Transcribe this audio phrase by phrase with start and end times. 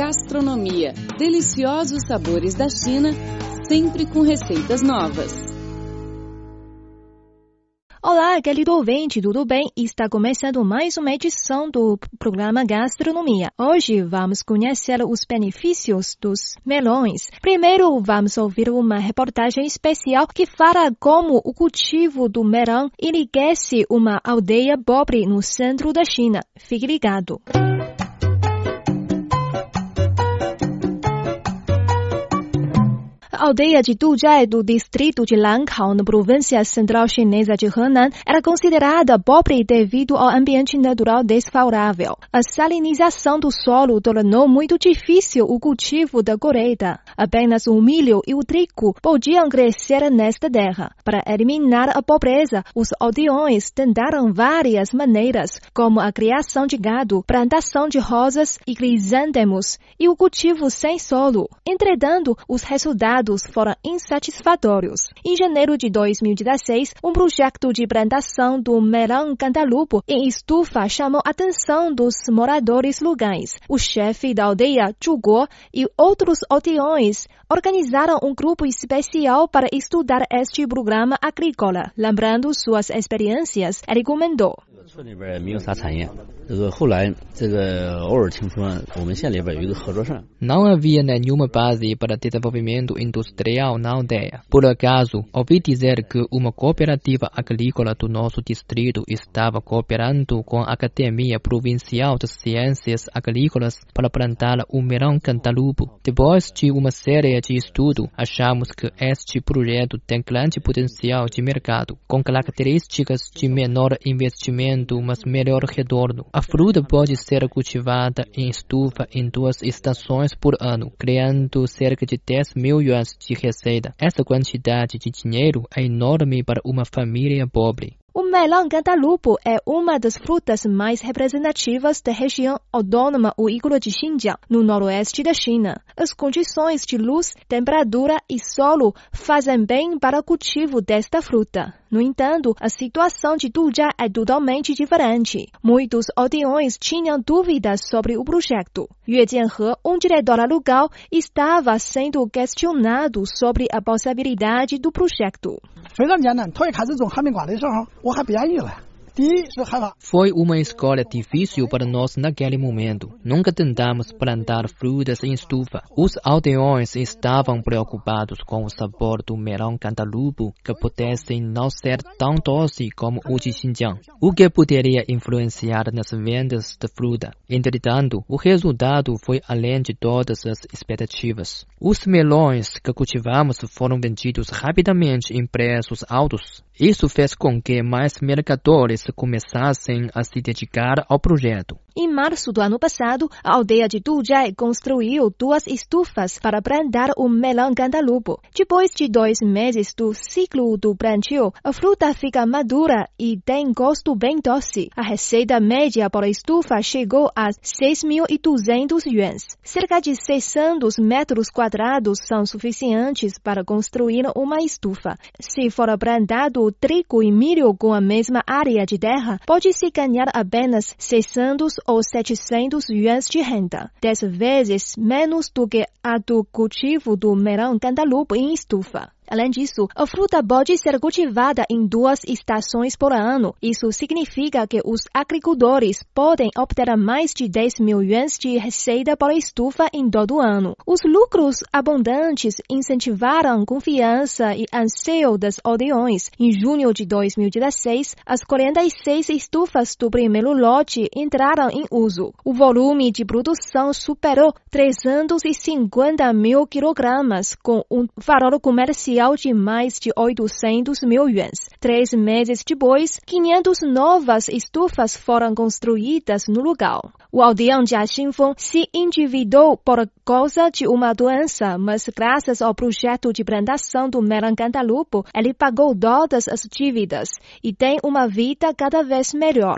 [0.00, 0.94] Gastronomia.
[1.18, 3.10] Deliciosos sabores da China,
[3.68, 5.30] sempre com receitas novas.
[8.02, 9.70] Olá, querido ouvinte, tudo bem?
[9.76, 13.52] Está começando mais uma edição do programa Gastronomia.
[13.60, 17.28] Hoje vamos conhecer os benefícios dos melões.
[17.42, 24.18] Primeiro, vamos ouvir uma reportagem especial que fala como o cultivo do melão enriquece uma
[24.24, 26.40] aldeia pobre no centro da China.
[26.56, 27.38] Fique ligado.
[27.54, 27.69] A
[33.40, 39.18] aldeia de Duzhai, do distrito de Lancao, na província central chinesa de Henan, era considerada
[39.18, 42.16] pobre devido ao ambiente natural desfavorável.
[42.30, 47.00] A salinização do solo tornou muito difícil o cultivo da colheita.
[47.16, 50.90] Apenas o milho e o trigo podiam crescer nesta terra.
[51.02, 57.88] Para eliminar a pobreza, os aldeões tentaram várias maneiras, como a criação de gado, plantação
[57.88, 61.48] de rosas e crisântemos e o cultivo sem solo.
[61.66, 65.00] Entretanto, os resultados resultados foram insatisfatórios.
[65.24, 71.30] Em janeiro de 2016, um projeto de plantação do melão cantalupo em estufa chamou a
[71.30, 73.56] atenção dos moradores locais.
[73.68, 80.66] O chefe da aldeia, Zhuguo, e outros aldeões organizaram um grupo especial para estudar este
[80.66, 81.92] programa agrícola.
[81.96, 84.54] Lembrando suas experiências, ele comentou.
[84.87, 86.07] 村里边没有啥产业，
[86.47, 90.23] 这个后来这个偶尔听说我们县里边有一个合作社。
[90.39, 94.41] Não havia nenhuma base para desenvolvimento industrial na aldeia.
[94.49, 100.71] Por acaso, ouvi dizer que uma cooperativa agrícola do nosso distrito estava cooperando com a
[100.73, 105.99] Academia Provincial de Ciências Agrícolas para plantar o melão cantalupo.
[106.03, 111.97] Depois de uma série de estudos, achamos que este projeto tem grande potencial de mercado,
[112.07, 116.26] com características de menor investimento mas melhor retorno.
[116.32, 122.18] A fruta pode ser cultivada em estufa em duas estações por ano, criando cerca de
[122.24, 123.94] 10 mil yuans de receita.
[123.98, 128.00] Essa quantidade de dinheiro é enorme para uma família pobre.
[128.12, 134.36] O melão cantalupo é uma das frutas mais representativas da região autônoma uigura de Xinjiang,
[134.48, 135.80] no noroeste da China.
[135.96, 141.79] As condições de luz, temperatura e solo fazem bem para o cultivo desta fruta.
[141.91, 145.47] No entanto, a situação de Dujia é totalmente diferente.
[145.63, 148.89] Muitos aldeões tinham dúvidas sobre o projeto.
[149.07, 155.61] Yue Jianhe, um diretor local, estava sendo questionado sobre a possibilidade do projeto.
[155.95, 156.51] 非常艰难。
[156.51, 158.73] 头一开始种哈密瓜的时候，我还不愿意了。
[159.98, 163.12] Foi uma escolha difícil para nós naquele momento.
[163.22, 165.82] Nunca tentamos plantar frutas em estufa.
[165.96, 172.34] Os aldeões estavam preocupados com o sabor do melão cantalupo, que pudesse não ser tão
[172.42, 177.32] doce como o de Xinjiang, o que poderia influenciar nas vendas da fruta.
[177.48, 181.66] Entretanto, o resultado foi além de todas as expectativas.
[181.78, 186.64] Os melões que cultivamos foram vendidos rapidamente em preços altos.
[186.78, 191.76] Isso fez com que mais mercadores começassem a se dedicar ao projeto.
[191.96, 197.28] Em março do ano passado, a aldeia de Dujai construiu duas estufas para plantar o
[197.28, 198.40] melão cantalupo.
[198.56, 204.14] Depois de dois meses do ciclo do plantio, a fruta fica madura e tem gosto
[204.14, 204.88] bem doce.
[204.96, 209.42] A receita média por estufa chegou a 6.200 yuans.
[209.62, 215.16] Cerca de 600 metros quadrados são suficientes para construir uma estufa.
[215.40, 220.96] Se for plantado trigo e milho com a mesma área de terra, pode-se ganhar apenas
[220.98, 227.36] 600 ou 700 yuans de renda, dez vezes menos do que a do cultivo do
[227.36, 229.12] melão cantalupo em estufa.
[229.30, 233.54] Além disso, a fruta pode ser cultivada em duas estações por ano.
[233.62, 239.30] Isso significa que os agricultores podem obter mais de 10 mil yuans de receita por
[239.30, 240.74] estufa em todo o ano.
[240.84, 246.28] Os lucros abundantes incentivaram confiança e anseio das aldeões.
[246.36, 252.34] Em junho de 2016, as 46 estufas do primeiro lote entraram em uso.
[252.44, 260.10] O volume de produção superou 350 mil quilogramas, com um valor comercial de mais de
[260.16, 261.68] 800 mil yuans.
[261.78, 267.00] Três meses depois, 500 novas estufas foram construídas no lugar.
[267.30, 273.32] O aldeão Jia Xinfeng se endividou por causa de uma doença, mas graças ao projeto
[273.32, 277.28] de plantação do melancantalupo, ele pagou todas as dívidas
[277.62, 279.76] e tem uma vida cada vez melhor.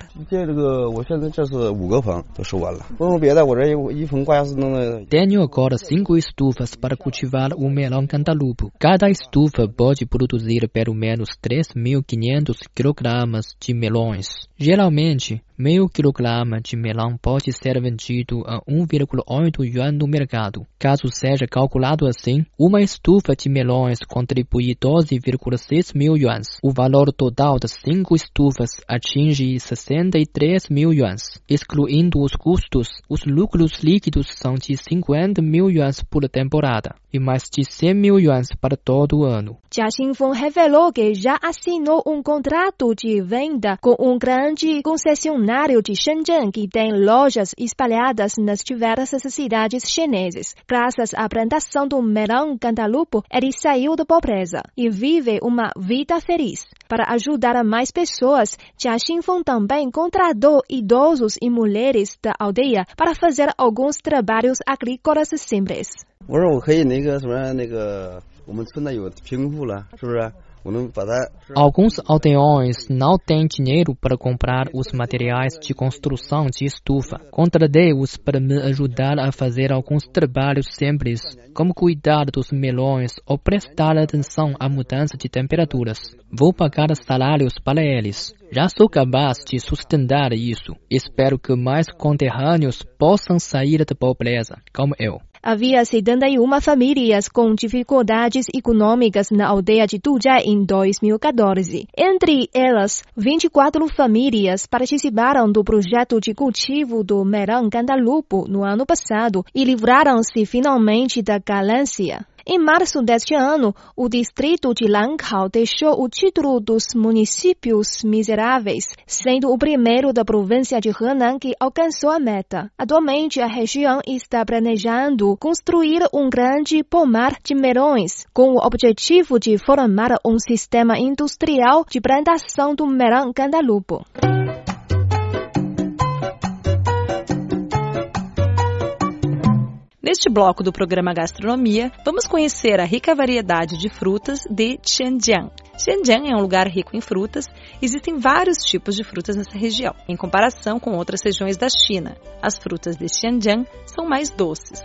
[5.10, 8.72] Tenho agora cinco estufas para cultivar o melão cantalupo.
[8.78, 9.31] Cada estufa
[9.76, 14.28] pode produzir pelo menos 3.500 kg de melões.
[14.58, 20.66] Geralmente, Meio quilograma de melão pode ser vendido a 1,8 yuan no mercado.
[20.78, 26.46] Caso seja calculado assim, uma estufa de melões contribui 12,6 mil yuans.
[26.62, 31.22] O valor total das cinco estufas atinge 63 mil yuans.
[31.46, 37.42] Excluindo os custos, os lucros líquidos são de 50 mil yuans por temporada e mais
[37.52, 39.58] de 100 mil yuans para todo o ano.
[39.70, 45.41] Jia Xingfeng revelou que já assinou um contrato de venda com um grande concessionário
[45.81, 50.55] de Shenzhen que tem lojas espalhadas nas diversas cidades chinesas.
[50.67, 56.65] Graças à plantação do melão cantalupo, ele saiu da pobreza e vive uma vida feliz.
[56.87, 63.49] Para ajudar mais pessoas, Jia Xingfeng também contratou idosos e mulheres da aldeia para fazer
[63.57, 65.89] alguns trabalhos agrícolas simples.
[66.27, 70.31] 我说我可以那个什么那个我们村呢有贫户了，是不是？
[71.54, 77.18] Alguns aldeões não têm dinheiro para comprar os materiais de construção de estufa.
[77.30, 81.20] Contradei-os para me ajudar a fazer alguns trabalhos simples,
[81.54, 85.98] como cuidar dos melões ou prestar atenção à mudança de temperaturas.
[86.30, 88.32] Vou pagar salários para eles.
[88.50, 90.74] Já sou capaz de sustentar isso.
[90.90, 95.20] Espero que mais conterrâneos possam sair da pobreza, como eu.
[95.44, 101.88] Havia 71 famílias com dificuldades econômicas na aldeia de Dujia em 2014.
[101.98, 109.44] Entre elas, 24 famílias participaram do projeto de cultivo do melão cantalupo no ano passado
[109.52, 112.24] e livraram-se finalmente da ganância.
[112.44, 119.52] Em março deste ano, o distrito de Langkao deixou o título dos municípios miseráveis, sendo
[119.52, 122.70] o primeiro da província de Henan que alcançou a meta.
[122.76, 129.56] Atualmente, a região está planejando construir um grande pomar de melões, com o objetivo de
[129.56, 134.04] formar um sistema industrial de plantação do melão cantalupo.
[140.04, 145.52] Neste bloco do programa Gastronomia, vamos conhecer a rica variedade de frutas de Xinjiang.
[145.78, 147.46] Xinjiang é um lugar rico em frutas,
[147.80, 152.16] existem vários tipos de frutas nessa região, em comparação com outras regiões da China.
[152.42, 154.80] As frutas de Xinjiang são mais doces.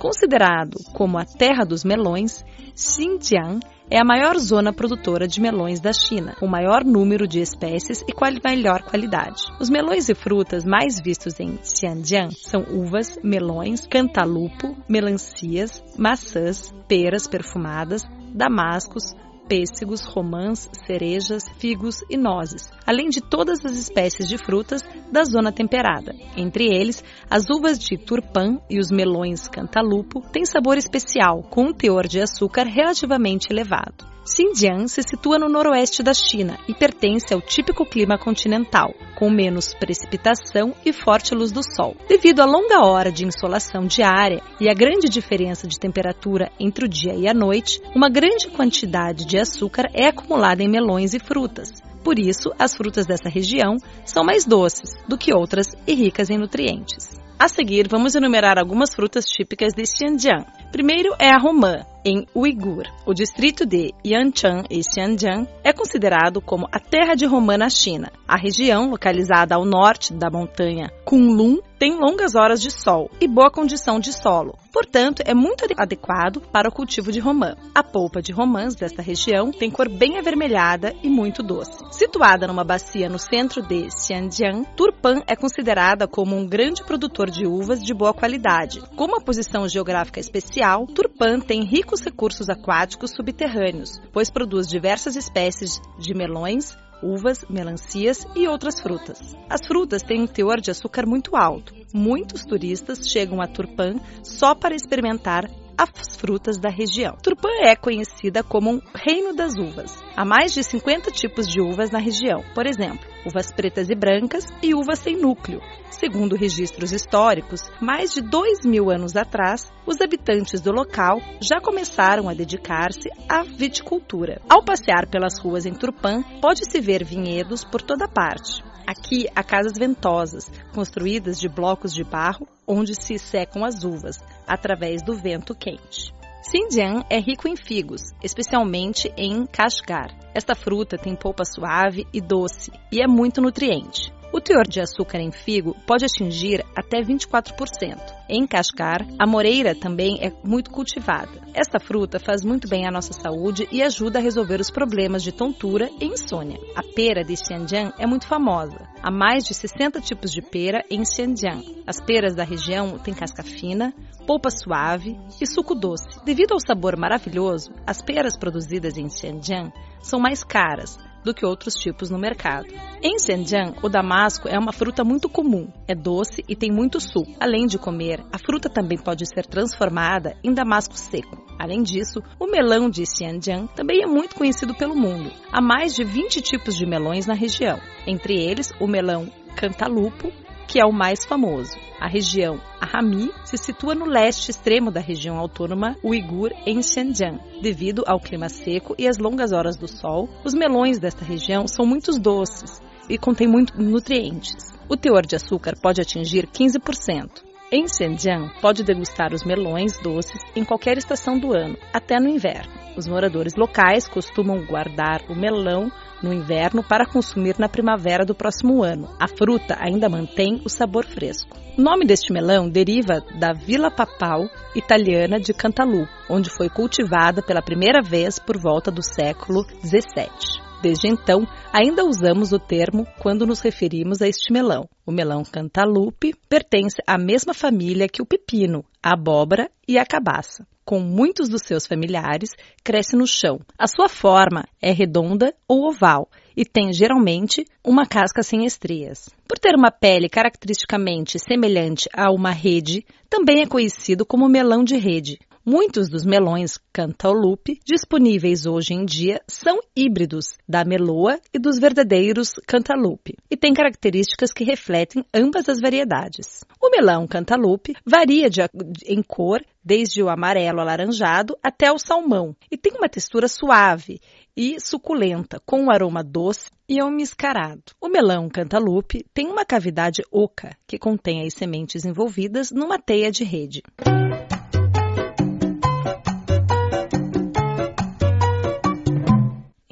[0.00, 3.60] Considerado como a terra dos melões, Xinjiang
[3.90, 8.12] é a maior zona produtora de melões da China, com maior número de espécies e
[8.12, 9.44] qual melhor qualidade.
[9.60, 17.26] Os melões e frutas mais vistos em Xinjiang são uvas, melões, cantalupo, melancias, maçãs, peras
[17.26, 18.02] perfumadas,
[18.34, 19.14] damascos,
[19.48, 25.52] pêssegos, romãs, cerejas, figos e nozes, além de todas as espécies de frutas da zona
[25.52, 26.14] temperada.
[26.36, 31.72] Entre eles, as uvas de turpan e os melões cantalupo têm sabor especial, com um
[31.72, 34.15] teor de açúcar relativamente elevado.
[34.26, 39.72] Xinjiang se situa no noroeste da China e pertence ao típico clima continental, com menos
[39.72, 41.96] precipitação e forte luz do sol.
[42.08, 46.88] Devido à longa hora de insolação diária e à grande diferença de temperatura entre o
[46.88, 51.70] dia e a noite, uma grande quantidade de açúcar é acumulada em melões e frutas.
[52.02, 56.38] Por isso, as frutas dessa região são mais doces do que outras e ricas em
[56.38, 57.16] nutrientes.
[57.38, 60.46] A seguir, vamos enumerar algumas frutas típicas de Xinjiang.
[60.76, 62.84] Primeiro é a romã, em Uigur.
[63.06, 68.12] O distrito de Yancheng e Xinjiang é considerado como a terra de romã na China.
[68.28, 73.50] A região, localizada ao norte da montanha Kunlun, tem longas horas de sol e boa
[73.50, 74.56] condição de solo.
[74.72, 77.54] Portanto, é muito adequado para o cultivo de romã.
[77.74, 81.84] A polpa de romãs desta região tem cor bem avermelhada e muito doce.
[81.90, 87.46] Situada numa bacia no centro de Xinjiang, Turpan é considerada como um grande produtor de
[87.46, 88.80] uvas de boa qualidade.
[88.94, 95.80] Com uma posição geográfica especial, Turpan tem ricos recursos aquáticos subterrâneos, pois produz diversas espécies
[95.96, 99.36] de melões, uvas, melancias e outras frutas.
[99.48, 101.72] As frutas têm um teor de açúcar muito alto.
[101.94, 107.16] Muitos turistas chegam a Turpan só para experimentar as frutas da região.
[107.22, 109.96] Turpan é conhecida como um reino das uvas.
[110.16, 114.46] Há mais de 50 tipos de uvas na região, por exemplo, uvas pretas e brancas
[114.62, 115.60] e uvas sem núcleo.
[115.90, 122.28] Segundo registros históricos, mais de dois mil anos atrás, os habitantes do local já começaram
[122.28, 124.40] a dedicar-se à viticultura.
[124.48, 128.62] Ao passear pelas ruas em Turpan, pode-se ver vinhedos por toda parte.
[128.86, 135.02] Aqui há casas ventosas, construídas de blocos de barro, onde se secam as uvas, através
[135.02, 136.14] do vento quente.
[136.48, 140.16] Xinjiang é rico em figos, especialmente em Kashgar.
[140.32, 144.12] Esta fruta tem polpa suave e doce e é muito nutriente.
[144.32, 148.16] O teor de açúcar em figo pode atingir até 24%.
[148.28, 151.40] Em Cascar, a moreira também é muito cultivada.
[151.54, 155.32] Esta fruta faz muito bem à nossa saúde e ajuda a resolver os problemas de
[155.32, 156.58] tontura e insônia.
[156.74, 158.88] A pera de Xinjiang é muito famosa.
[159.02, 161.84] Há mais de 60 tipos de pera em Xinjiang.
[161.86, 163.94] As peras da região têm casca fina,
[164.26, 166.20] polpa suave e suco doce.
[166.24, 171.74] Devido ao sabor maravilhoso, as peras produzidas em Xinjiang são mais caras, do que outros
[171.74, 172.68] tipos no mercado.
[173.02, 177.34] Em Xinjiang, o damasco é uma fruta muito comum, é doce e tem muito suco.
[177.40, 181.44] Além de comer, a fruta também pode ser transformada em damasco seco.
[181.58, 185.32] Além disso, o melão de Xinjiang também é muito conhecido pelo mundo.
[185.50, 190.32] Há mais de 20 tipos de melões na região, entre eles o melão cantalupo,
[190.68, 191.76] que é o mais famoso.
[192.00, 197.40] A região Ahami se situa no leste extremo da região autônoma uigur em Xinjiang.
[197.60, 201.84] Devido ao clima seco e às longas horas do sol, os melões desta região são
[201.84, 204.54] muito doces e contêm muitos nutrientes.
[204.88, 207.42] O teor de açúcar pode atingir 15%.
[207.72, 212.75] Em Xinjiang, pode degustar os melões doces em qualquer estação do ano, até no inverno.
[212.96, 218.82] Os moradores locais costumam guardar o melão no inverno para consumir na primavera do próximo
[218.82, 219.14] ano.
[219.20, 221.58] A fruta ainda mantém o sabor fresco.
[221.76, 227.60] O nome deste melão deriva da Vila Papal italiana de Cantalupo, onde foi cultivada pela
[227.60, 230.64] primeira vez por volta do século 17.
[230.82, 234.88] Desde então, ainda usamos o termo quando nos referimos a este melão.
[235.04, 240.66] O melão cantalupe pertence à mesma família que o pepino, a abóbora e a cabaça.
[240.86, 242.50] Com muitos dos seus familiares,
[242.84, 243.58] cresce no chão.
[243.76, 249.28] A sua forma é redonda ou oval e tem geralmente uma casca sem estrias.
[249.48, 254.96] Por ter uma pele caracteristicamente semelhante a uma rede, também é conhecido como melão de
[254.96, 255.40] rede.
[255.68, 262.52] Muitos dos melões Cantaloupe disponíveis hoje em dia são híbridos da meloa e dos verdadeiros
[262.64, 266.64] Cantaloupe e têm características que refletem ambas as variedades.
[266.80, 268.60] O melão Cantaloupe varia de,
[269.08, 274.20] em cor desde o amarelo alaranjado até o salmão e tem uma textura suave
[274.56, 277.82] e suculenta, com um aroma doce e almiscarado.
[278.00, 283.42] O melão cantaloupe tem uma cavidade oca que contém as sementes envolvidas numa teia de
[283.42, 283.82] rede.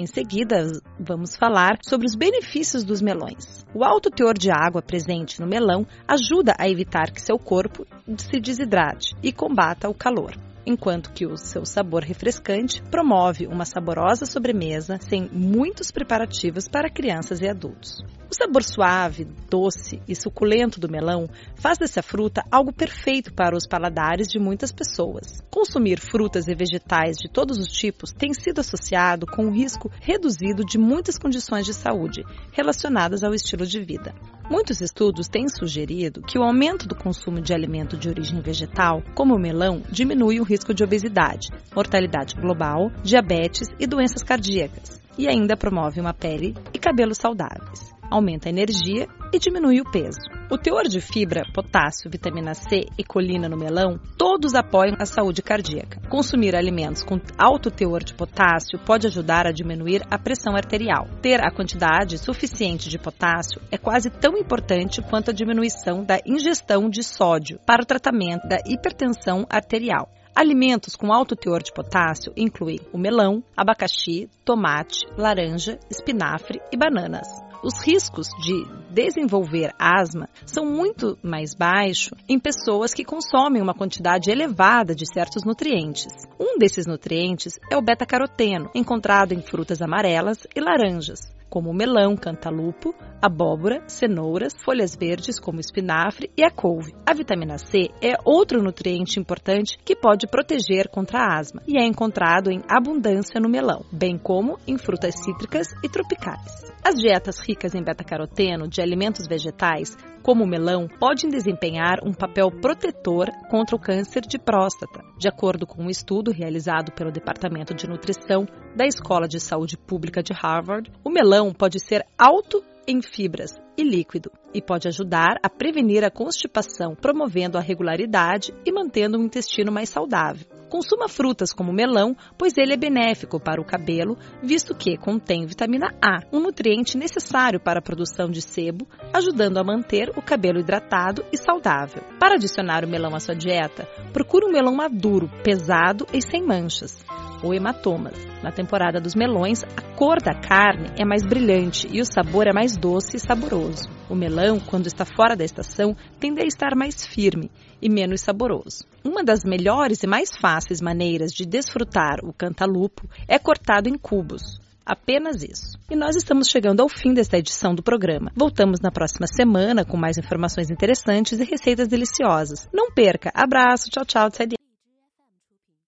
[0.04, 0.70] Em seguida,
[1.00, 3.64] vamos falar sobre os benefícios dos melões.
[3.75, 7.87] O alto teor de água presente no melão ajuda a evitar que seu corpo
[8.18, 14.26] se desidrate e combata o calor enquanto que o seu sabor refrescante promove uma saborosa
[14.26, 18.02] sobremesa sem muitos preparativos para crianças e adultos.
[18.30, 23.66] O sabor suave, doce e suculento do melão faz dessa fruta algo perfeito para os
[23.66, 25.40] paladares de muitas pessoas.
[25.50, 30.64] Consumir frutas e vegetais de todos os tipos tem sido associado com o risco reduzido
[30.64, 34.14] de muitas condições de saúde relacionadas ao estilo de vida.
[34.51, 39.35] Muitos estudos têm sugerido que o aumento do consumo de alimento de origem vegetal, como
[39.35, 45.57] o melão, diminui o risco de obesidade, mortalidade global, diabetes e doenças cardíacas, e ainda
[45.57, 50.20] promove uma pele e cabelos saudáveis aumenta a energia e diminui o peso.
[50.50, 55.42] O teor de fibra, potássio, vitamina C e colina no melão, todos apoiam a saúde
[55.42, 56.00] cardíaca.
[56.08, 61.08] Consumir alimentos com alto teor de potássio pode ajudar a diminuir a pressão arterial.
[61.20, 66.88] Ter a quantidade suficiente de potássio é quase tão importante quanto a diminuição da ingestão
[66.88, 70.08] de sódio para o tratamento da hipertensão arterial.
[70.37, 77.28] Alimentos com alto teor de potássio incluem o melão, abacaxi, tomate, laranja, espinafre e bananas
[77.64, 84.30] os riscos de desenvolver asma são muito mais baixos em pessoas que consomem uma quantidade
[84.30, 86.12] elevada de certos nutrientes.
[86.38, 92.92] Um desses nutrientes é o beta-caroteno, encontrado em frutas amarelas e laranjas como melão, cantalupo,
[93.23, 96.92] abóbora, cenouras, folhas verdes como espinafre e a couve.
[97.06, 101.87] A vitamina C é outro nutriente importante que pode proteger contra a asma e é
[101.87, 106.74] encontrado em abundância no melão, bem como em frutas cítricas e tropicais.
[106.87, 112.50] As dietas ricas em beta-caroteno de alimentos vegetais, como o melão, podem desempenhar um papel
[112.50, 115.03] protetor contra o câncer de próstata.
[115.19, 120.23] De acordo com um estudo realizado pelo Departamento de Nutrição da Escola de Saúde Pública
[120.23, 125.49] de Harvard, o melão pode ser alto em fibras e líquido e pode ajudar a
[125.49, 130.53] prevenir a constipação, promovendo a regularidade e mantendo um intestino mais saudável.
[130.75, 135.95] Consuma frutas como melão, pois ele é benéfico para o cabelo, visto que contém vitamina
[136.02, 141.25] A, um nutriente necessário para a produção de sebo, ajudando a manter o cabelo hidratado
[141.33, 142.02] e saudável.
[142.19, 147.04] Para adicionar o melão à sua dieta, procure um melão maduro, pesado e sem manchas
[147.40, 148.19] ou hematomas.
[148.43, 152.52] Na temporada dos melões, a cor da carne é mais brilhante e o sabor é
[152.52, 153.94] mais doce e saboroso.
[154.14, 157.50] O melão, quando está fora da estação, tende a estar mais firme
[157.83, 158.85] e menos saboroso.
[159.02, 164.61] Uma das melhores e mais fáceis maneiras de desfrutar o cantalupo é cortado em cubos.
[164.87, 165.76] Apenas isso.
[165.90, 168.30] E nós estamos chegando ao fim desta edição do programa.
[168.37, 172.68] Voltamos na próxima semana com mais informações interessantes e receitas deliciosas.
[172.73, 173.33] Não perca!
[173.35, 174.63] Abraço, tchau, tchau, tchau.